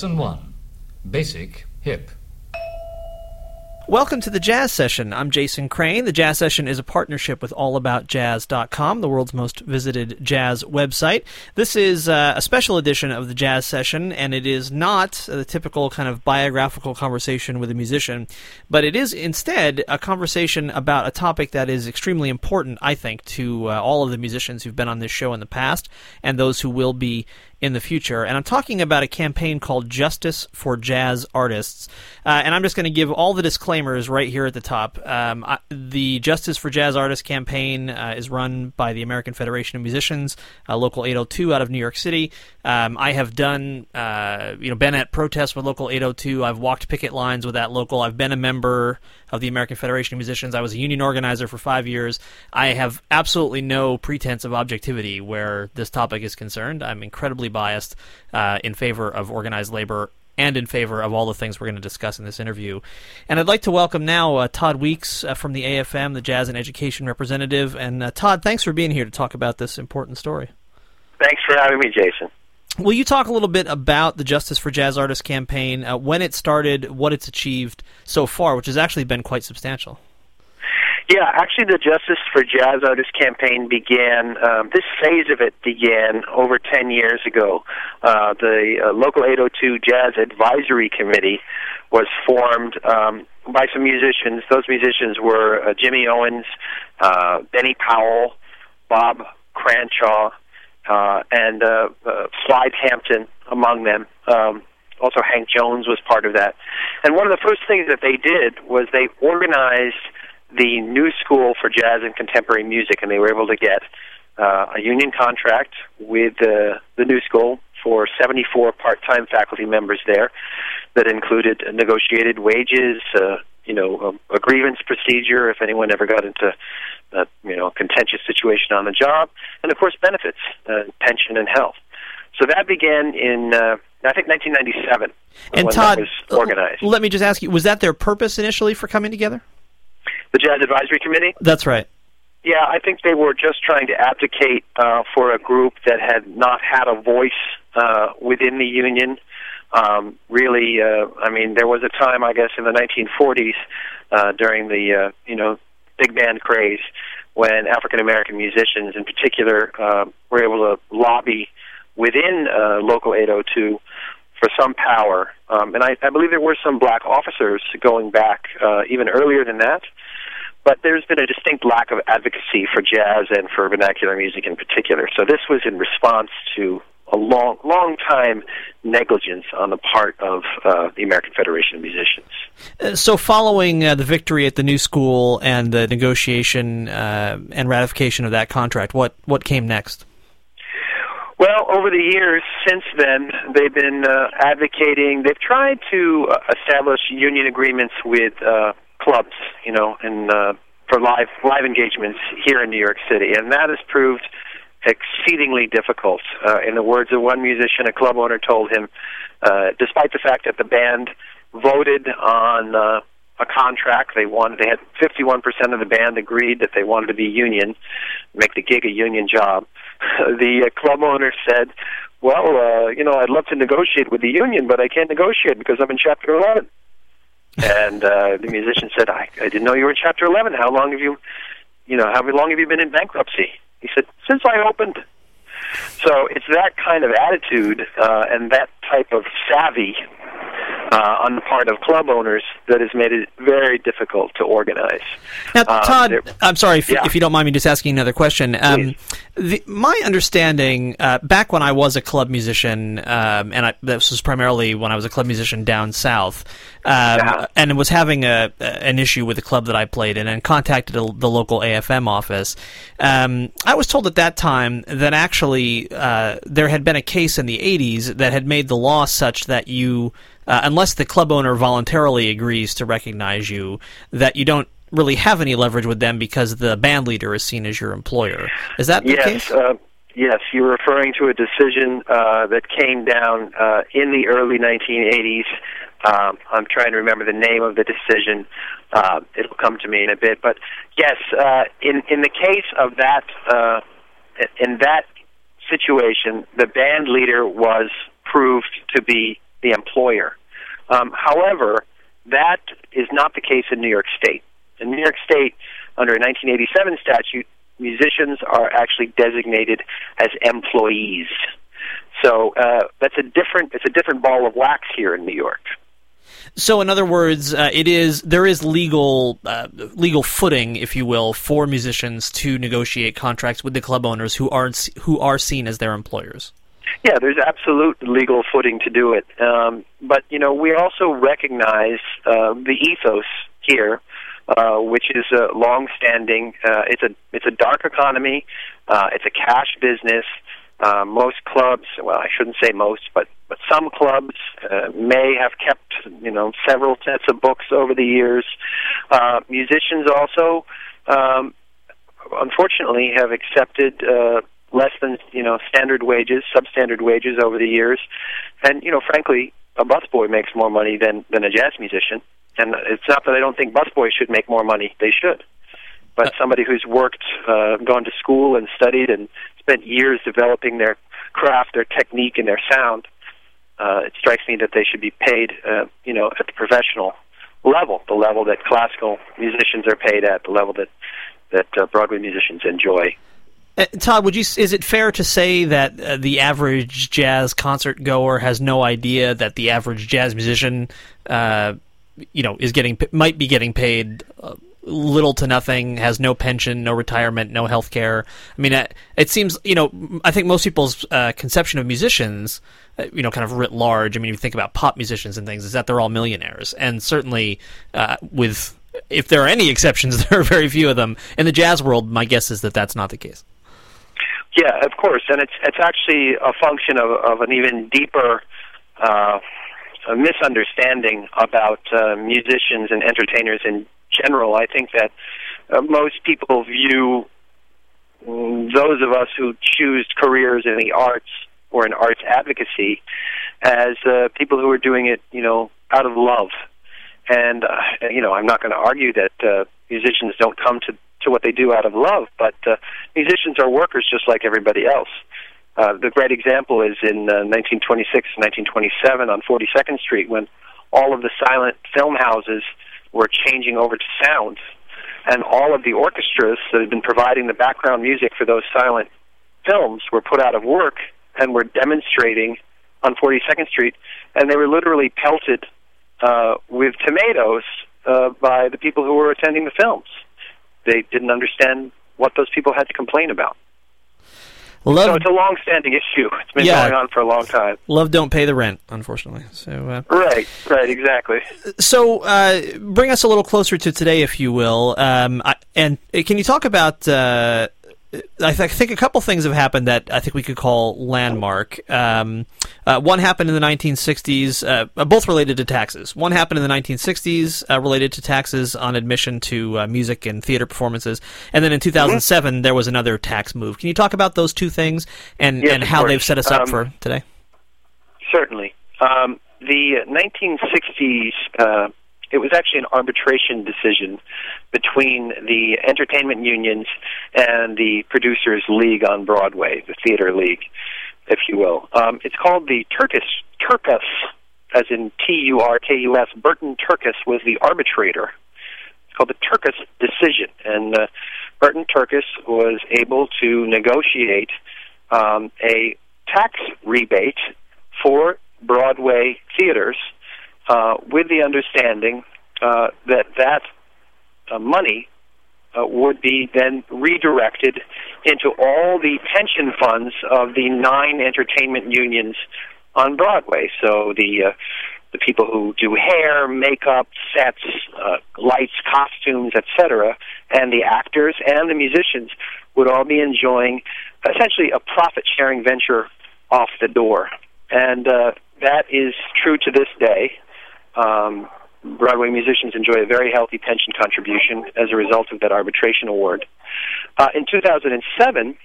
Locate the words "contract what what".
188.48-189.44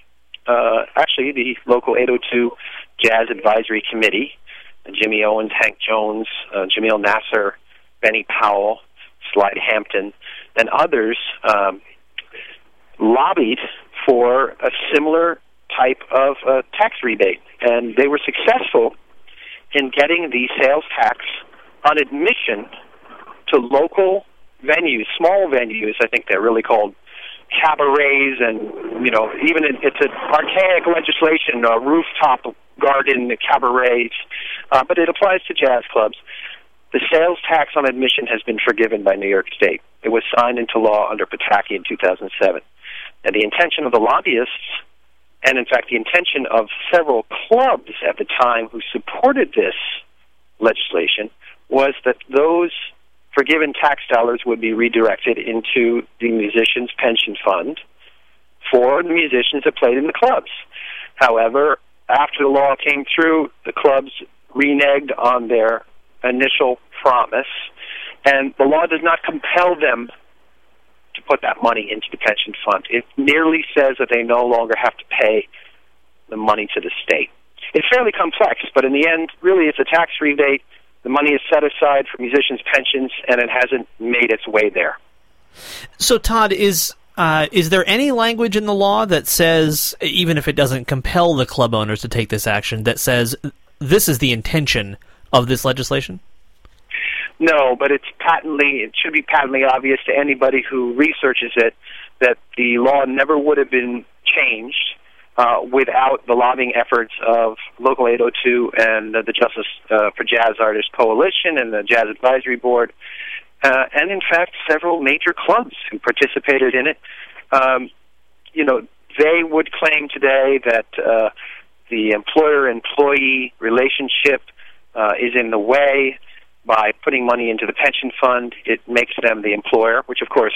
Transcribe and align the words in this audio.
uh, 0.48 0.86
actually, 0.96 1.32
the 1.32 1.55
local 1.65 1.96
802 1.96 2.51
Jazz 3.01 3.27
Advisory 3.32 3.84
Committee, 3.89 4.32
Jimmy 5.01 5.24
Owens, 5.24 5.51
Hank 5.60 5.77
Jones, 5.79 6.27
uh, 6.53 6.65
Jamil 6.65 7.01
Nasser, 7.01 7.58
Benny 8.01 8.25
Powell, 8.27 8.79
Slide 9.34 9.58
Hampton, 9.58 10.13
and 10.58 10.70
others 10.70 11.17
um, 11.44 11.82
lobbied 13.00 13.60
for 14.05 14.50
a 14.50 14.70
similar 14.94 15.39
type 15.75 16.01
of 16.12 16.36
uh, 16.48 16.62
tax 16.79 16.98
rebate, 17.01 17.41
and 17.62 17.96
they 17.96 18.08
were 18.08 18.20
successful 18.24 18.94
in 19.74 19.89
getting 19.89 20.29
the 20.32 20.48
sales 20.62 20.84
tax 21.00 21.20
on 21.86 21.98
admission 21.98 22.65
to 23.50 23.58
local 23.58 24.25
venues, 24.63 25.06
small 25.18 25.48
venues. 25.48 25.94
I 26.01 26.08
think 26.08 26.25
they're 26.27 26.42
really 26.42 26.63
called 26.63 26.96
cabarets, 27.50 28.42
and 28.42 29.06
you 29.06 29.12
know, 29.12 29.32
even 29.48 29.63
it, 29.63 29.75
it's 29.84 30.01
an 30.01 30.12
archaic 30.12 30.86
legislation, 30.88 31.63
uh, 31.63 31.77
rooftop 31.80 32.56
garden 32.80 33.32
cabarets, 33.38 34.15
uh, 34.72 34.84
but 34.88 34.98
it 34.98 35.10
applies 35.10 35.42
to 35.48 35.54
jazz 35.54 35.84
clubs. 35.92 36.18
The 36.92 37.00
sales 37.12 37.38
tax 37.48 37.72
on 37.75 37.86
admission 37.86 38.25
has 38.27 38.42
been 38.44 38.58
forgiven 38.58 39.04
by 39.04 39.15
New 39.15 39.27
York 39.27 39.48
State. 39.56 39.82
It 40.04 40.10
was 40.10 40.24
signed 40.38 40.58
into 40.58 40.80
law 40.80 41.10
under 41.10 41.25
Pataki 41.25 41.75
in 41.75 41.84
2007. 41.88 42.62
And 43.24 43.36
the 43.36 43.44
intention 43.44 43.86
of 43.86 43.92
the 43.92 44.00
lobbyists, 44.00 44.70
and 45.44 45.58
in 45.58 45.65
fact 45.65 45.89
the 45.89 45.98
intention 45.98 46.46
of 46.50 46.68
several 46.94 47.25
clubs 47.48 47.92
at 48.08 48.18
the 48.18 48.25
time 48.25 48.68
who 48.70 48.80
supported 48.92 49.50
this 49.56 49.75
legislation, 50.60 51.30
was 51.69 51.93
that 52.05 52.17
those 52.29 52.72
forgiven 53.34 53.74
tax 53.74 54.01
dollars 54.10 54.41
would 54.45 54.62
be 54.62 54.74
redirected 54.74 55.38
into 55.38 56.05
the 56.19 56.31
musicians' 56.31 56.89
pension 56.98 57.36
fund 57.43 57.79
for 58.72 59.03
the 59.03 59.10
musicians 59.10 59.63
that 59.65 59.75
played 59.75 59.98
in 59.98 60.07
the 60.07 60.13
clubs. 60.13 60.50
However, 61.15 61.77
after 62.10 62.43
the 62.43 62.50
law 62.50 62.75
came 62.75 63.05
through, 63.13 63.51
the 63.65 63.74
clubs 63.74 64.12
reneged 64.55 65.12
on 65.17 65.48
their 65.48 65.86
initial 66.24 66.79
promise, 67.01 67.51
and 68.25 68.53
the 68.57 68.63
law 68.63 68.86
does 68.86 69.01
not 69.03 69.22
compel 69.24 69.75
them 69.79 70.10
to 71.15 71.22
put 71.22 71.41
that 71.41 71.57
money 71.62 71.88
into 71.91 72.07
the 72.12 72.17
pension 72.17 72.53
fund. 72.65 72.86
It 72.89 73.05
merely 73.17 73.63
says 73.77 73.95
that 74.00 74.10
they 74.12 74.24
no 74.24 74.45
longer 74.45 74.74
have 74.77 74.95
to 74.98 75.03
pay 75.22 75.48
the 76.29 76.38
money 76.38 76.67
to 76.74 76.81
the 76.81 76.91
state. 77.03 77.29
It's 77.74 77.88
fairly 77.93 78.12
complex, 78.12 78.62
but 78.74 78.86
in 78.86 78.93
the 78.93 79.07
end, 79.07 79.29
really, 79.41 79.65
it's 79.65 79.79
a 79.79 79.86
tax 79.86 80.12
rebate 80.22 80.62
the 81.06 81.12
money 81.12 81.34
is 81.34 81.42
set 81.54 81.64
aside 81.64 82.08
for 82.12 82.20
musicians' 82.20 82.62
pensions, 82.74 83.12
and 83.28 83.40
it 83.40 83.48
hasn't 83.48 83.88
made 84.00 84.32
its 84.32 84.48
way 84.48 84.70
there. 84.70 84.98
So, 86.00 86.18
Todd, 86.18 86.52
is 86.52 86.96
uh, 87.16 87.46
is 87.52 87.70
there 87.70 87.88
any 87.88 88.12
language 88.12 88.58
in 88.58 88.66
the 88.66 88.74
law 88.74 89.06
that 89.06 89.28
says, 89.28 89.96
even 90.02 90.36
if 90.40 90.48
it 90.48 90.54
doesn't 90.54 90.86
compel 90.86 91.36
the 91.36 91.46
club 91.46 91.76
owners 91.76 92.02
to 92.02 92.08
take 92.08 92.30
this 92.30 92.48
action, 92.48 92.84
that 92.84 93.00
says 93.00 93.36
this 93.78 94.10
is 94.10 94.18
the 94.18 94.32
intention 94.32 94.98
of 95.32 95.48
this 95.48 95.64
legislation? 95.64 96.20
No, 97.38 97.76
but 97.78 97.92
it's 97.92 98.06
patently 98.18 98.78
it 98.78 98.94
should 99.00 99.14
be 99.14 99.22
patently 99.22 99.64
obvious 99.64 100.00
to 100.08 100.18
anybody 100.18 100.64
who 100.68 100.96
researches 100.96 101.52
it 101.56 101.76
that 102.20 102.40
the 102.58 102.80
law 102.80 103.06
never 103.06 103.38
would 103.38 103.60
have 103.60 103.70
been 103.70 104.06
changed 104.26 104.96
uh, 105.38 105.58
without 105.72 106.25
the 106.27 106.34
lobbying 106.34 106.74
efforts 106.75 107.13
of 107.25 107.58
Local 107.80 108.08
802 108.08 108.72
and 108.77 109.13
the 109.13 109.34
Justice 109.34 109.68
uh, 109.89 110.12
for 110.15 110.24
Jazz 110.24 110.56
Artists 110.60 110.89
Coalition 110.96 111.58
and 111.58 111.74
the 111.74 111.84
Jazz 111.84 112.06
Advisory 112.10 112.56
Board, 112.56 112.94
uh, 113.63 113.84
and 113.94 114.12
in 114.12 114.22
fact 114.22 114.51
several 114.70 115.01
major 115.01 115.34
clubs 115.38 115.75
who 115.92 116.00
participated 116.00 116.74
in 116.74 116.88
it. 116.88 116.98
Um, 117.51 117.89
you 118.54 118.63
know, 118.63 118.88
they 119.18 119.44
would 119.44 119.72
claim 119.72 120.08
today 120.12 120.60
that 120.65 120.86
uh, 120.98 121.30
the 121.89 122.12
employer-employee 122.12 123.54
relationship 123.60 124.42
uh, 124.96 125.13
is 125.20 125.34
in 125.39 125.51
the 125.51 125.60
way 125.60 126.18
by 126.65 126.92
putting 127.04 127.25
money 127.25 127.50
into 127.50 127.65
the 127.65 127.74
pension 127.74 128.12
fund. 128.20 128.56
It 128.65 128.82
makes 128.88 129.13
them 129.22 129.42
the 129.42 129.54
employer, 129.54 130.04
which 130.06 130.22
of 130.22 130.30
course 130.30 130.56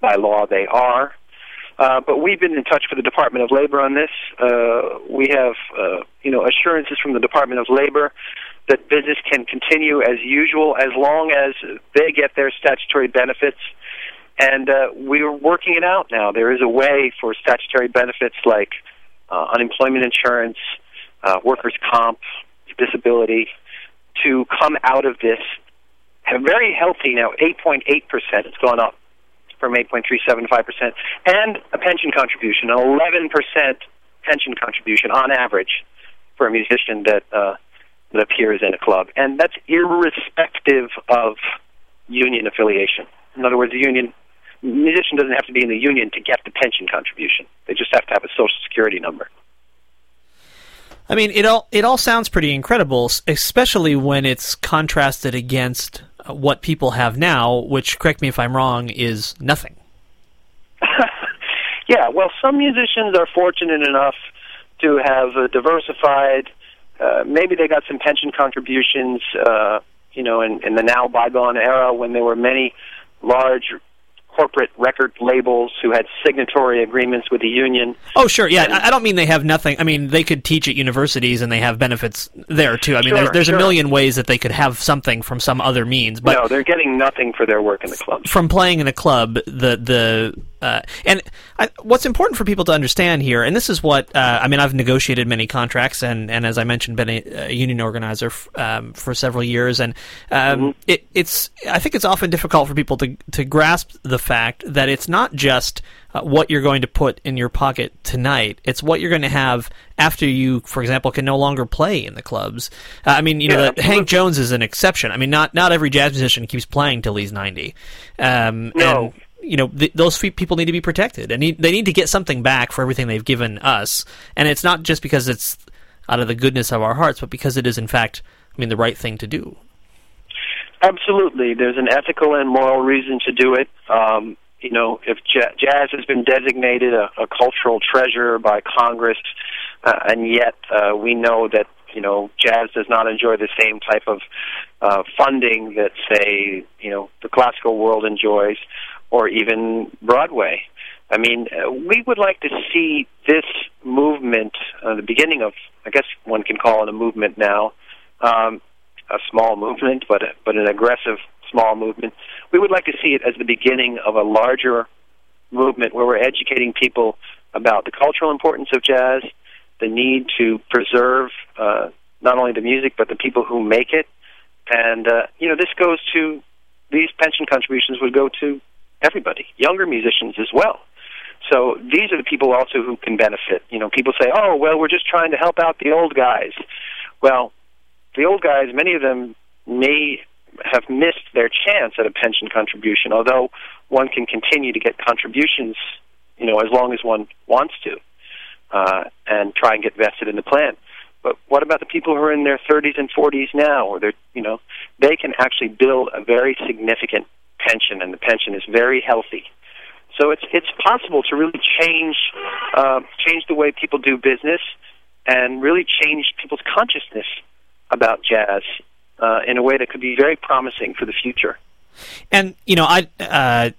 by 0.00 0.14
law 0.16 0.46
they 0.46 0.66
are. 0.66 1.12
Uh, 1.80 1.98
but 1.98 2.18
we've 2.18 2.38
been 2.38 2.52
in 2.52 2.62
touch 2.64 2.84
with 2.90 2.98
the 2.98 3.02
Department 3.02 3.42
of 3.42 3.50
Labor 3.50 3.80
on 3.80 3.94
this. 3.94 4.10
Uh, 4.38 4.98
we 5.08 5.28
have, 5.30 5.54
uh, 5.76 6.04
you 6.22 6.30
know, 6.30 6.46
assurances 6.46 6.98
from 7.02 7.14
the 7.14 7.20
Department 7.20 7.58
of 7.58 7.68
Labor 7.70 8.12
that 8.68 8.86
business 8.90 9.16
can 9.32 9.46
continue 9.46 10.02
as 10.02 10.20
usual 10.22 10.76
as 10.76 10.90
long 10.94 11.32
as 11.32 11.54
they 11.94 12.12
get 12.12 12.36
their 12.36 12.50
statutory 12.50 13.08
benefits. 13.08 13.56
And 14.38 14.68
uh, 14.68 14.88
we're 14.94 15.32
working 15.32 15.74
it 15.74 15.82
out 15.82 16.08
now. 16.10 16.32
There 16.32 16.52
is 16.52 16.60
a 16.62 16.68
way 16.68 17.14
for 17.18 17.32
statutory 17.34 17.88
benefits 17.88 18.36
like 18.44 18.72
uh, 19.30 19.46
unemployment 19.54 20.04
insurance, 20.04 20.58
uh, 21.24 21.40
workers' 21.42 21.76
comp, 21.90 22.18
disability 22.76 23.48
to 24.22 24.44
come 24.60 24.76
out 24.84 25.06
of 25.06 25.18
this 25.20 25.40
very 26.44 26.76
healthy 26.78 27.14
now, 27.14 27.30
8.8%. 27.40 27.82
It's 28.44 28.56
gone 28.58 28.78
up 28.78 28.94
from 29.60 29.74
8.375%, 29.74 30.92
and 31.26 31.58
a 31.72 31.78
pension 31.78 32.10
contribution, 32.16 32.70
an 32.70 32.78
11% 32.78 33.28
pension 34.22 34.54
contribution 34.54 35.10
on 35.10 35.30
average 35.30 35.84
for 36.36 36.46
a 36.46 36.50
musician 36.50 37.04
that 37.04 37.22
uh, 37.32 37.54
that 38.12 38.22
appears 38.22 38.60
in 38.66 38.74
a 38.74 38.78
club, 38.78 39.06
and 39.14 39.38
that's 39.38 39.54
irrespective 39.68 40.90
of 41.08 41.36
union 42.08 42.46
affiliation. 42.46 43.06
In 43.36 43.44
other 43.44 43.56
words, 43.56 43.72
the 43.72 43.78
union 43.78 44.12
musician 44.62 45.16
doesn't 45.16 45.32
have 45.32 45.46
to 45.46 45.52
be 45.52 45.62
in 45.62 45.68
the 45.68 45.78
union 45.78 46.10
to 46.12 46.20
get 46.20 46.40
the 46.44 46.50
pension 46.50 46.86
contribution. 46.90 47.46
They 47.66 47.74
just 47.74 47.94
have 47.94 48.06
to 48.06 48.14
have 48.14 48.24
a 48.24 48.28
social 48.36 48.56
security 48.64 48.98
number. 48.98 49.28
I 51.08 51.14
mean, 51.14 51.30
it 51.32 51.44
all 51.44 51.66
it 51.72 51.84
all 51.84 51.98
sounds 51.98 52.28
pretty 52.28 52.54
incredible, 52.54 53.10
especially 53.26 53.96
when 53.96 54.24
it's 54.24 54.54
contrasted 54.54 55.34
against 55.34 56.02
what 56.26 56.62
people 56.62 56.92
have 56.92 57.18
now, 57.18 57.58
which, 57.58 57.98
correct 57.98 58.20
me 58.20 58.28
if 58.28 58.38
I'm 58.38 58.56
wrong, 58.56 58.88
is 58.88 59.34
nothing. 59.40 59.76
yeah, 61.88 62.08
well, 62.08 62.30
some 62.40 62.58
musicians 62.58 63.16
are 63.16 63.26
fortunate 63.34 63.82
enough 63.86 64.14
to 64.80 65.00
have 65.04 65.36
uh, 65.36 65.46
diversified. 65.48 66.48
Uh, 66.98 67.24
maybe 67.26 67.54
they 67.54 67.68
got 67.68 67.82
some 67.88 67.98
pension 67.98 68.32
contributions, 68.36 69.22
uh, 69.46 69.80
you 70.12 70.22
know, 70.22 70.42
in, 70.42 70.60
in 70.64 70.74
the 70.74 70.82
now 70.82 71.08
bygone 71.08 71.56
era 71.56 71.92
when 71.92 72.12
there 72.12 72.24
were 72.24 72.36
many 72.36 72.74
large 73.22 73.72
corporate 74.40 74.70
record 74.78 75.12
labels 75.20 75.70
who 75.82 75.92
had 75.92 76.06
signatory 76.24 76.82
agreements 76.82 77.30
with 77.30 77.42
the 77.42 77.48
union. 77.48 77.94
Oh, 78.16 78.26
sure. 78.26 78.48
Yeah, 78.48 78.64
and, 78.64 78.72
I 78.72 78.88
don't 78.88 79.02
mean 79.02 79.16
they 79.16 79.26
have 79.26 79.44
nothing. 79.44 79.76
I 79.78 79.84
mean, 79.84 80.08
they 80.08 80.24
could 80.24 80.44
teach 80.44 80.66
at 80.66 80.76
universities 80.76 81.42
and 81.42 81.52
they 81.52 81.60
have 81.60 81.78
benefits 81.78 82.30
there 82.48 82.78
too. 82.78 82.96
I 82.96 83.00
mean, 83.00 83.10
sure, 83.10 83.18
there's, 83.18 83.30
there's 83.32 83.46
sure. 83.48 83.56
a 83.56 83.58
million 83.58 83.90
ways 83.90 84.16
that 84.16 84.28
they 84.28 84.38
could 84.38 84.50
have 84.50 84.78
something 84.78 85.20
from 85.20 85.40
some 85.40 85.60
other 85.60 85.84
means. 85.84 86.22
But 86.22 86.40
no, 86.40 86.48
they're 86.48 86.62
getting 86.62 86.96
nothing 86.96 87.34
for 87.34 87.44
their 87.44 87.60
work 87.60 87.84
in 87.84 87.90
the 87.90 87.98
club. 87.98 88.26
From 88.26 88.48
playing 88.48 88.80
in 88.80 88.88
a 88.88 88.94
club, 88.94 89.34
the 89.34 89.76
the 89.76 90.34
uh, 90.62 90.82
and 91.04 91.22
I, 91.58 91.70
what's 91.82 92.04
important 92.04 92.36
for 92.36 92.44
people 92.44 92.64
to 92.66 92.72
understand 92.72 93.22
here, 93.22 93.42
and 93.42 93.56
this 93.56 93.70
is 93.70 93.82
what 93.82 94.14
uh, 94.14 94.40
I 94.42 94.48
mean. 94.48 94.60
I've 94.60 94.74
negotiated 94.74 95.26
many 95.26 95.46
contracts, 95.46 96.02
and, 96.02 96.30
and 96.30 96.44
as 96.44 96.58
I 96.58 96.64
mentioned, 96.64 96.96
been 96.96 97.08
a, 97.08 97.22
a 97.48 97.52
union 97.52 97.80
organizer 97.80 98.26
f- 98.26 98.48
um, 98.56 98.92
for 98.92 99.14
several 99.14 99.42
years, 99.42 99.80
and 99.80 99.94
um, 100.30 100.60
mm-hmm. 100.60 100.80
it, 100.86 101.06
it's 101.14 101.50
I 101.68 101.78
think 101.78 101.94
it's 101.94 102.04
often 102.04 102.30
difficult 102.30 102.68
for 102.68 102.74
people 102.74 102.96
to 102.98 103.16
to 103.32 103.44
grasp 103.44 103.96
the 104.02 104.18
fact 104.18 104.64
that 104.66 104.88
it's 104.88 105.08
not 105.08 105.34
just 105.34 105.82
uh, 106.12 106.20
what 106.20 106.50
you're 106.50 106.62
going 106.62 106.82
to 106.82 106.88
put 106.88 107.20
in 107.24 107.36
your 107.36 107.48
pocket 107.48 107.92
tonight; 108.04 108.60
it's 108.64 108.82
what 108.82 109.00
you're 109.00 109.10
going 109.10 109.22
to 109.22 109.28
have 109.28 109.70
after 109.96 110.26
you, 110.26 110.60
for 110.60 110.82
example, 110.82 111.10
can 111.10 111.24
no 111.24 111.38
longer 111.38 111.64
play 111.64 112.04
in 112.04 112.14
the 112.14 112.22
clubs. 112.22 112.70
Uh, 113.06 113.10
I 113.10 113.22
mean, 113.22 113.40
you 113.40 113.48
yeah, 113.48 113.70
know, 113.70 113.82
Hank 113.82 114.08
Jones 114.08 114.38
is 114.38 114.52
an 114.52 114.62
exception. 114.62 115.10
I 115.10 115.16
mean, 115.16 115.30
not 115.30 115.54
not 115.54 115.72
every 115.72 115.88
jazz 115.88 116.12
musician 116.12 116.46
keeps 116.46 116.66
playing 116.66 117.02
till 117.02 117.16
he's 117.16 117.32
ninety. 117.32 117.74
Um, 118.18 118.72
no. 118.74 119.04
And, 119.04 119.22
you 119.42 119.56
know 119.56 119.68
th- 119.68 119.92
those 119.94 120.18
people 120.18 120.56
need 120.56 120.66
to 120.66 120.72
be 120.72 120.80
protected 120.80 121.32
and 121.32 121.42
they 121.42 121.72
need 121.72 121.86
to 121.86 121.92
get 121.92 122.08
something 122.08 122.42
back 122.42 122.72
for 122.72 122.82
everything 122.82 123.06
they've 123.06 123.24
given 123.24 123.58
us. 123.58 124.04
And 124.36 124.48
it's 124.48 124.64
not 124.64 124.82
just 124.82 125.02
because 125.02 125.28
it's 125.28 125.58
out 126.08 126.20
of 126.20 126.28
the 126.28 126.34
goodness 126.34 126.72
of 126.72 126.82
our 126.82 126.94
hearts 126.94 127.20
but 127.20 127.30
because 127.30 127.56
it 127.56 127.66
is 127.66 127.78
in 127.78 127.86
fact 127.86 128.22
i 128.56 128.60
mean 128.60 128.68
the 128.68 128.76
right 128.76 128.96
thing 128.96 129.18
to 129.18 129.26
do. 129.26 129.56
Absolutely. 130.82 131.52
There's 131.52 131.76
an 131.76 131.88
ethical 131.90 132.34
and 132.34 132.48
moral 132.48 132.80
reason 132.80 133.18
to 133.26 133.32
do 133.32 133.54
it. 133.54 133.68
Um, 133.90 134.38
you 134.60 134.70
know 134.70 135.00
if 135.06 135.18
j- 135.32 135.54
jazz 135.58 135.88
has 135.92 136.04
been 136.04 136.24
designated 136.24 136.94
a, 136.94 137.10
a 137.18 137.26
cultural 137.26 137.80
treasure 137.80 138.38
by 138.38 138.60
congress 138.60 139.18
uh, 139.84 139.98
and 140.08 140.28
yet 140.28 140.54
uh, 140.70 140.94
we 140.96 141.14
know 141.14 141.48
that 141.48 141.66
you 141.94 142.00
know 142.00 142.30
jazz 142.38 142.70
does 142.74 142.86
not 142.88 143.06
enjoy 143.06 143.36
the 143.36 143.48
same 143.58 143.80
type 143.80 144.02
of 144.06 144.20
uh, 144.82 145.02
funding 145.16 145.74
that 145.74 145.92
say 146.12 146.64
you 146.80 146.90
know 146.90 147.10
the 147.22 147.28
classical 147.28 147.78
world 147.78 148.04
enjoys 148.04 148.56
or 149.10 149.28
even 149.28 149.90
Broadway. 150.02 150.62
I 151.10 151.18
mean, 151.18 151.46
uh, 151.50 151.70
we 151.70 152.02
would 152.06 152.18
like 152.18 152.40
to 152.40 152.48
see 152.72 153.08
this 153.26 153.44
movement, 153.84 154.52
uh, 154.84 154.94
the 154.94 155.02
beginning 155.02 155.42
of, 155.42 155.52
I 155.84 155.90
guess 155.90 156.04
one 156.24 156.44
can 156.44 156.56
call 156.56 156.82
it 156.84 156.88
a 156.88 156.92
movement 156.92 157.36
now, 157.36 157.72
um, 158.20 158.60
a 159.10 159.18
small 159.30 159.56
movement, 159.56 160.04
but 160.08 160.22
a, 160.22 160.28
but 160.44 160.56
an 160.56 160.68
aggressive 160.68 161.18
small 161.50 161.74
movement. 161.74 162.14
We 162.52 162.60
would 162.60 162.70
like 162.70 162.84
to 162.84 162.92
see 163.02 163.14
it 163.14 163.22
as 163.26 163.34
the 163.36 163.44
beginning 163.44 163.98
of 164.06 164.14
a 164.14 164.22
larger 164.22 164.86
movement 165.50 165.94
where 165.94 166.06
we're 166.06 166.22
educating 166.22 166.72
people 166.72 167.16
about 167.54 167.84
the 167.84 167.90
cultural 167.90 168.30
importance 168.30 168.68
of 168.72 168.82
jazz, 168.82 169.22
the 169.80 169.88
need 169.88 170.26
to 170.38 170.60
preserve 170.70 171.30
uh, 171.58 171.88
not 172.20 172.38
only 172.38 172.52
the 172.52 172.60
music 172.60 172.94
but 172.96 173.08
the 173.08 173.16
people 173.16 173.44
who 173.44 173.62
make 173.62 173.92
it, 173.92 174.06
and 174.70 175.08
uh, 175.08 175.22
you 175.38 175.48
know 175.48 175.56
this 175.56 175.72
goes 175.76 175.98
to 176.12 176.40
these 176.92 177.08
pension 177.18 177.46
contributions 177.50 177.98
would 178.00 178.14
go 178.14 178.28
to 178.40 178.60
everybody, 179.02 179.46
younger 179.56 179.86
musicians 179.86 180.36
as 180.38 180.48
well. 180.52 180.80
So 181.50 181.78
these 181.80 182.12
are 182.12 182.16
the 182.16 182.24
people 182.28 182.52
also 182.52 182.82
who 182.82 182.96
can 182.96 183.16
benefit. 183.16 183.62
You 183.70 183.78
know, 183.78 183.90
people 183.90 184.12
say, 184.20 184.30
"Oh, 184.34 184.56
well, 184.56 184.78
we're 184.78 184.88
just 184.88 185.06
trying 185.06 185.30
to 185.30 185.36
help 185.36 185.58
out 185.58 185.78
the 185.78 185.92
old 185.92 186.14
guys." 186.14 186.52
Well, 187.22 187.52
the 188.16 188.24
old 188.24 188.42
guys, 188.42 188.74
many 188.74 188.94
of 188.94 189.02
them 189.02 189.34
may 189.66 190.20
have 190.64 190.88
missed 190.88 191.26
their 191.32 191.48
chance 191.48 191.94
at 191.98 192.06
a 192.06 192.10
pension 192.10 192.48
contribution, 192.52 193.12
although 193.12 193.50
one 193.88 194.08
can 194.08 194.26
continue 194.26 194.72
to 194.72 194.80
get 194.80 194.98
contributions, 194.98 195.76
you 196.38 196.46
know, 196.46 196.58
as 196.58 196.70
long 196.70 196.92
as 196.92 197.00
one 197.02 197.28
wants 197.46 197.74
to, 197.84 197.96
uh, 198.72 199.04
and 199.26 199.54
try 199.54 199.74
and 199.74 199.82
get 199.82 199.96
vested 199.96 200.28
in 200.28 200.36
the 200.36 200.42
plan. 200.42 200.76
But 201.22 201.36
what 201.48 201.62
about 201.62 201.80
the 201.80 201.86
people 201.86 202.14
who 202.14 202.22
are 202.22 202.32
in 202.32 202.44
their 202.44 202.58
30s 202.70 202.98
and 202.98 203.10
40s 203.12 203.48
now, 203.54 203.86
or 203.86 204.00
they're, 204.00 204.14
you 204.34 204.42
know, 204.42 204.60
they 204.98 205.16
can 205.16 205.34
actually 205.38 205.68
build 205.68 206.08
a 206.14 206.22
very 206.22 206.56
significant 206.66 207.26
pension, 207.66 208.02
and 208.02 208.12
the 208.12 208.18
pension 208.18 208.54
is 208.54 208.62
very 208.70 209.02
healthy. 209.04 209.44
So 210.18 210.30
it's 210.30 210.42
it's 210.52 210.70
possible 210.82 211.22
to 211.24 211.36
really 211.36 211.60
change 211.80 212.16
uh, 212.76 213.00
change 213.26 213.44
the 213.48 213.54
way 213.54 213.72
people 213.72 213.98
do 213.98 214.16
business, 214.16 214.60
and 215.26 215.62
really 215.62 215.84
change 215.84 216.34
people's 216.40 216.60
consciousness 216.76 217.26
about 217.90 218.20
jazz 218.22 218.62
uh, 219.18 219.40
in 219.46 219.56
a 219.56 219.62
way 219.62 219.78
that 219.78 219.88
could 219.88 220.00
be 220.00 220.16
very 220.16 220.36
promising 220.36 220.94
for 220.98 221.06
the 221.06 221.12
future. 221.12 221.58
And 222.30 222.54
you 222.66 222.76
know, 222.76 222.86
I 222.86 223.08
uh, 223.18 223.70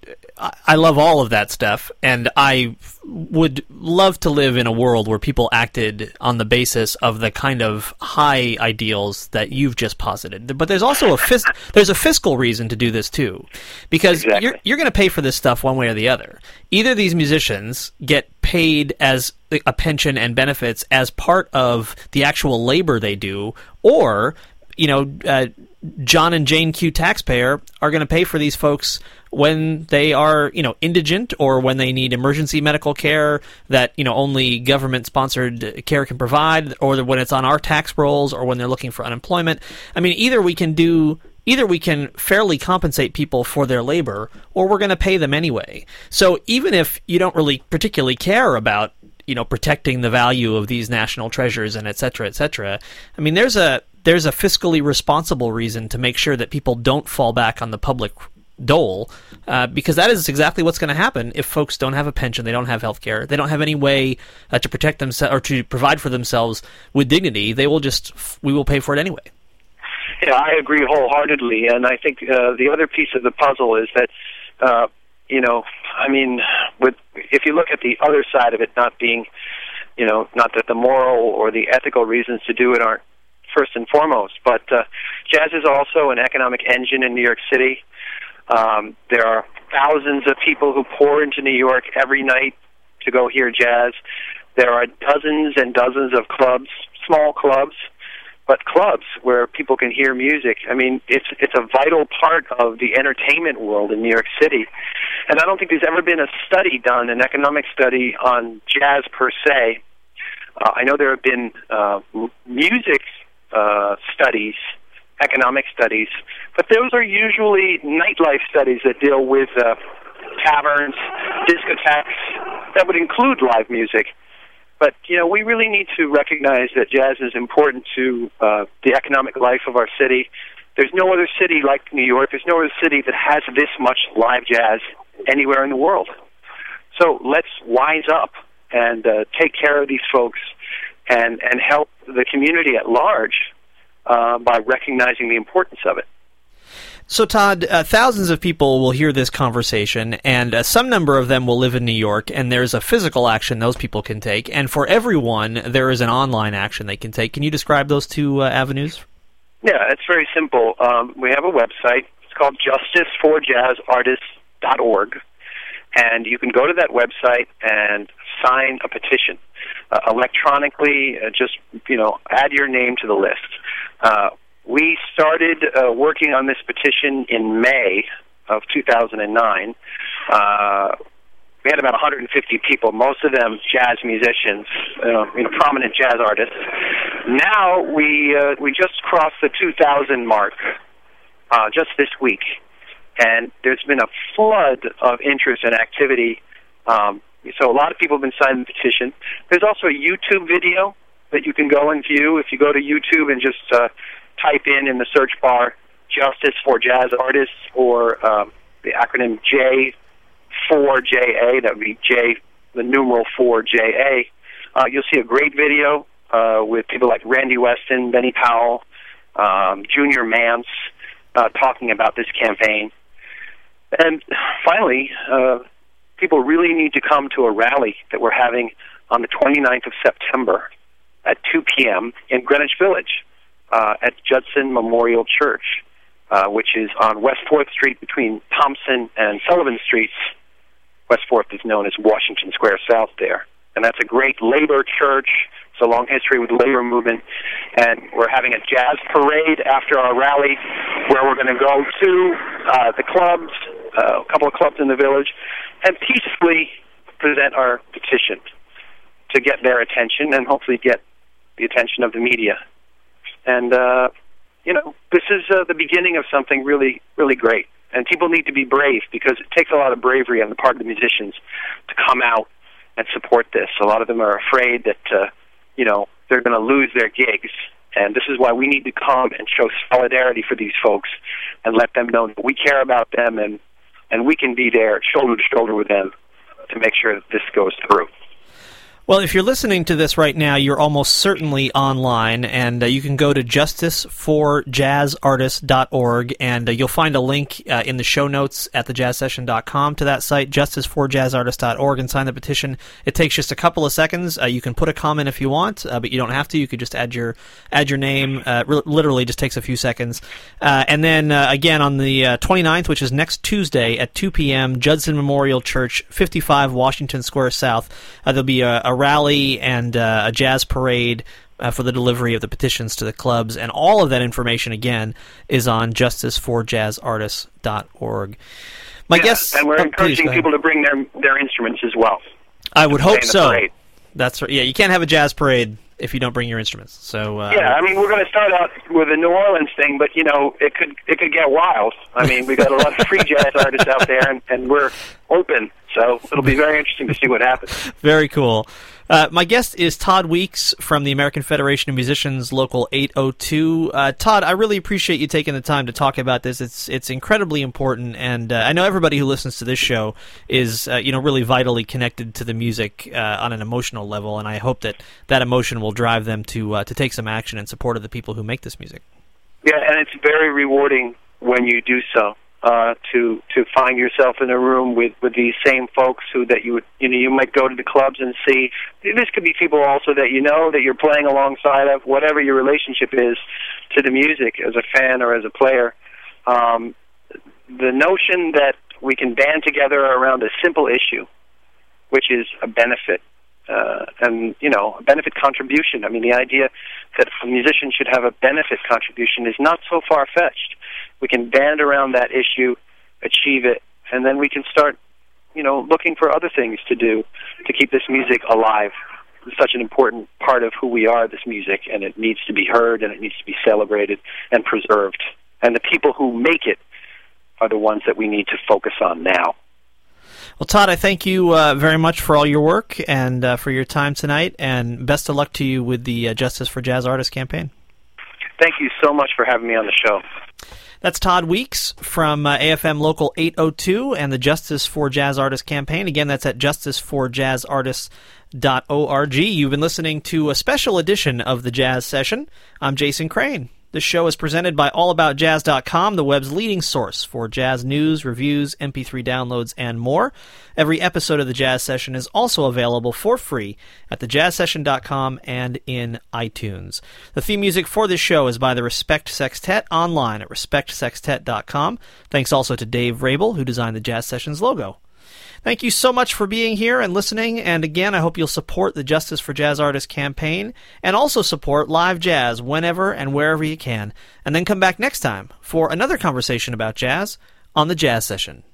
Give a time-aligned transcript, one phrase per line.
[0.66, 5.06] I love all of that stuff, and I would love to live in a world
[5.06, 9.98] where people acted on the basis of the kind of high ideals that you've just
[9.98, 10.56] posited.
[10.56, 13.44] But there's also a fis- there's a fiscal reason to do this too,
[13.90, 14.46] because exactly.
[14.46, 16.40] you're you're going to pay for this stuff one way or the other.
[16.70, 19.32] Either these musicians get paid as
[19.66, 24.34] a pension and benefits as part of the actual labor they do, or
[24.76, 25.46] you know, uh,
[26.04, 29.00] John and Jane Q taxpayer are going to pay for these folks
[29.30, 34.04] when they are, you know, indigent or when they need emergency medical care that, you
[34.04, 38.44] know, only government sponsored care can provide or when it's on our tax rolls or
[38.44, 39.60] when they're looking for unemployment.
[39.96, 44.30] I mean, either we can do either we can fairly compensate people for their labor
[44.54, 45.84] or we're going to pay them anyway.
[46.10, 48.92] So even if you don't really particularly care about
[49.26, 52.78] you know protecting the value of these national treasures and et cetera, et cetera.
[53.16, 57.08] I mean, there's a there's a fiscally responsible reason to make sure that people don't
[57.08, 58.12] fall back on the public
[58.62, 59.10] dole,
[59.48, 62.44] uh, because that is exactly what's going to happen if folks don't have a pension,
[62.44, 64.16] they don't have health care, they don't have any way
[64.50, 67.52] uh, to protect themselves or to provide for themselves with dignity.
[67.52, 69.22] They will just we will pay for it anyway.
[70.24, 73.88] Yeah, I agree wholeheartedly, and I think uh, the other piece of the puzzle is
[73.94, 74.08] that.
[74.60, 74.86] Uh,
[75.28, 75.64] you know,
[75.98, 76.40] I mean,
[76.78, 79.24] with if you look at the other side of it, not being,
[79.96, 83.02] you know, not that the moral or the ethical reasons to do it aren't
[83.56, 84.84] first and foremost, but uh,
[85.30, 87.78] jazz is also an economic engine in New York City.
[88.48, 92.54] Um, there are thousands of people who pour into New York every night
[93.04, 93.92] to go hear jazz.
[94.56, 96.68] There are dozens and dozens of clubs,
[97.06, 97.74] small clubs,
[98.46, 100.58] but clubs where people can hear music.
[100.68, 104.66] I mean, it's it's a vital part of the entertainment world in New York City.
[105.28, 109.04] And I don't think there's ever been a study done, an economic study on jazz
[109.16, 109.82] per se.
[110.60, 112.00] Uh, I know there have been uh,
[112.46, 113.02] music
[113.54, 114.54] uh, studies,
[115.22, 116.08] economic studies,
[116.56, 119.74] but those are usually nightlife studies that deal with uh,
[120.44, 120.94] taverns,
[121.48, 124.06] discotheques, that would include live music.
[124.78, 128.94] But you know, we really need to recognize that jazz is important to uh, the
[128.94, 130.28] economic life of our city.
[130.76, 132.30] There's no other city like New York.
[132.32, 134.80] There's no other city that has this much live jazz
[135.28, 136.08] anywhere in the world.
[137.00, 138.32] So let's wise up
[138.72, 140.40] and uh, take care of these folks
[141.08, 143.52] and and help the community at large
[144.06, 146.06] uh, by recognizing the importance of it.
[147.06, 151.28] So, Todd, uh, thousands of people will hear this conversation, and uh, some number of
[151.28, 154.48] them will live in New York, and there's a physical action those people can take.
[154.54, 157.34] And for everyone, there is an online action they can take.
[157.34, 159.04] Can you describe those two uh, avenues?
[159.62, 160.72] Yeah, it's very simple.
[160.80, 162.06] Um, we have a website.
[162.24, 165.20] It's called justiceforjazzartists.org.
[165.94, 168.10] And you can go to that website and
[168.42, 169.36] sign a petition
[169.92, 171.18] uh, electronically.
[171.20, 171.52] Uh, just,
[171.88, 173.50] you know, add your name to the list.
[174.00, 174.30] Uh,
[174.66, 178.04] we started uh, working on this petition in May
[178.48, 179.74] of 2009.
[180.30, 180.88] Uh,
[181.64, 182.26] we had about 150
[182.68, 184.66] people, most of them jazz musicians,
[184.98, 186.54] uh, you know, prominent jazz artists.
[187.28, 190.54] Now we uh, we just crossed the 2,000 mark
[191.52, 192.42] uh, just this week,
[193.18, 196.42] and there's been a flood of interest and activity.
[196.86, 197.22] Um,
[197.60, 199.12] so a lot of people have been signing the petition.
[199.50, 200.94] There's also a YouTube video
[201.32, 203.88] that you can go and view if you go to YouTube and just uh,
[204.40, 205.74] type in in the search bar
[206.08, 208.52] "Justice for Jazz Artists" or um,
[208.84, 209.94] the acronym J
[210.68, 211.60] four JA.
[211.62, 212.36] That would be J,
[212.74, 214.22] the numeral four JA.
[214.74, 218.82] Uh, you'll see a great video uh, with people like Randy Weston, Benny Powell,
[219.36, 220.66] um, Junior Mance,
[221.34, 222.90] uh, talking about this campaign.
[223.98, 224.22] And
[224.64, 225.58] finally, uh,
[226.22, 228.70] people really need to come to a rally that we're having
[229.10, 230.70] on the 29th of September
[231.24, 232.12] at 2 p.m.
[232.30, 233.24] in Greenwich Village
[233.72, 235.82] uh, at Judson Memorial Church,
[236.30, 240.14] uh, which is on West 4th Street between Thompson and Sullivan Streets.
[241.10, 243.46] West 4th is known as Washington Square South there.
[243.74, 245.28] And that's a great labor church.
[245.72, 247.22] It's a long history with the labor movement.
[247.76, 250.54] And we're having a jazz parade after our rally
[251.08, 252.34] where we're going to go to
[252.70, 253.50] uh, the clubs,
[253.96, 255.28] uh, a couple of clubs in the village,
[255.84, 256.70] and peacefully
[257.18, 258.40] present our petition
[259.34, 261.00] to get their attention and hopefully get
[261.56, 262.58] the attention of the media.
[263.46, 264.08] And uh,
[264.64, 267.66] you know, this is uh, the beginning of something really, really great.
[267.92, 270.54] And people need to be brave because it takes a lot of bravery on the
[270.54, 271.34] part of the musicians
[271.88, 272.48] to come out
[272.96, 273.68] and support this.
[273.80, 275.26] A lot of them are afraid that, uh,
[275.76, 277.50] you know, they're going to lose their gigs.
[277.94, 281.10] And this is why we need to come and show solidarity for these folks
[281.64, 283.60] and let them know that we care about them and,
[284.12, 286.12] and we can be there shoulder to shoulder with them
[286.70, 288.06] to make sure that this goes through.
[289.12, 293.02] Well, if you're listening to this right now, you're almost certainly online, and uh, you
[293.02, 298.70] can go to justiceforjazzartists.org, and uh, you'll find a link uh, in the show notes
[298.72, 302.78] at thejazzsession.com to that site, justiceforjazzartists.org, and sign the petition.
[303.04, 304.38] It takes just a couple of seconds.
[304.38, 306.56] Uh, you can put a comment if you want, uh, but you don't have to.
[306.56, 307.36] You could just add your
[307.70, 308.42] add your name.
[308.46, 310.22] Uh, re- literally, just takes a few seconds.
[310.62, 315.60] and then again on the 29th, which is next Tuesday at 2 p.m., Judson Memorial
[315.60, 317.90] Church, 55 Washington Square South.
[318.24, 321.24] there'll be a a rally and uh, a jazz parade
[321.58, 324.72] uh, for the delivery of the petitions to the clubs, and all of that information
[324.72, 325.16] again
[325.48, 328.36] is on justiceforjazzartists.org.
[329.08, 332.22] My yeah, guess, and we're oh, encouraging people to bring their their instruments as well.
[332.72, 333.48] I would hope so.
[333.48, 333.72] Parade.
[334.14, 334.50] That's right.
[334.50, 336.92] Yeah, you can't have a jazz parade if you don't bring your instruments.
[337.04, 339.98] So uh, yeah, I mean we're going to start out with a New Orleans thing,
[339.98, 341.94] but you know it could it could get wild.
[342.14, 344.92] I mean we got a lot of free jazz artists out there, and, and we're
[345.30, 345.72] open.
[345.94, 347.72] So it'll be very interesting to see what happens.
[348.00, 348.66] Very cool.
[349.12, 353.90] Uh, my guest is Todd Weeks from the American Federation of Musicians Local 802.
[353.92, 356.62] Uh, Todd, I really appreciate you taking the time to talk about this.
[356.62, 360.14] It's it's incredibly important, and uh, I know everybody who listens to this show
[360.48, 364.38] is uh, you know really vitally connected to the music uh, on an emotional level,
[364.38, 367.66] and I hope that that emotion will drive them to to take some action in
[367.66, 369.02] support of the people who make this music.
[369.62, 374.48] Yeah, and it's very rewarding when you do so uh, to to find yourself in
[374.50, 377.52] a room with with these same folks who that you would you know you might
[377.52, 378.70] go to the clubs and see.
[379.02, 382.54] This could be people also that you know that you're playing alongside of whatever your
[382.54, 383.36] relationship is
[383.96, 385.94] to the music as a fan or as a player.
[386.46, 386.94] Um,
[387.66, 391.26] the notion that we can band together around a simple issue,
[392.10, 393.20] which is a benefit.
[393.68, 396.04] Uh, and you know, a benefit contribution.
[396.04, 396.68] I mean, the idea
[397.16, 400.76] that a musician should have a benefit contribution is not so far fetched
[401.22, 402.74] we can band around that issue,
[403.22, 403.80] achieve it,
[404.10, 404.98] and then we can start,
[405.54, 407.22] you know, looking for other things to do
[407.66, 408.90] to keep this music alive.
[409.46, 412.52] It's such an important part of who we are, this music, and it needs to
[412.52, 414.18] be heard and it needs to be celebrated
[414.50, 415.22] and preserved.
[415.62, 416.78] And the people who make it
[417.60, 419.54] are the ones that we need to focus on now.
[420.58, 423.70] Well, Todd, I thank you uh, very much for all your work and uh, for
[423.70, 427.06] your time tonight, and best of luck to you with the uh, Justice for Jazz
[427.06, 427.70] Artists campaign.
[428.62, 430.20] Thank you so much for having me on the show.
[431.00, 436.06] That's Todd Weeks from uh, AFM Local 802 and the Justice for Jazz Artists campaign.
[436.06, 439.34] Again, that's at justiceforjazzartists.org.
[439.34, 442.48] You've been listening to a special edition of the Jazz Session.
[442.80, 443.68] I'm Jason Crane.
[443.92, 449.22] This show is presented by AllAboutJazz.com, the web's leading source for jazz news, reviews, MP3
[449.22, 450.32] downloads, and more.
[450.78, 453.76] Every episode of the Jazz Session is also available for free
[454.10, 457.02] at thejazzsession.com and in iTunes.
[457.34, 461.98] The theme music for this show is by the Respect Sextet online at respectsextet.com.
[462.30, 465.01] Thanks also to Dave Rabel, who designed the Jazz Sessions logo.
[465.64, 467.60] Thank you so much for being here and listening.
[467.60, 471.88] And again, I hope you'll support the Justice for Jazz Artists campaign and also support
[471.88, 474.12] live jazz whenever and wherever you can.
[474.44, 477.38] And then come back next time for another conversation about jazz
[477.76, 478.64] on the Jazz Session.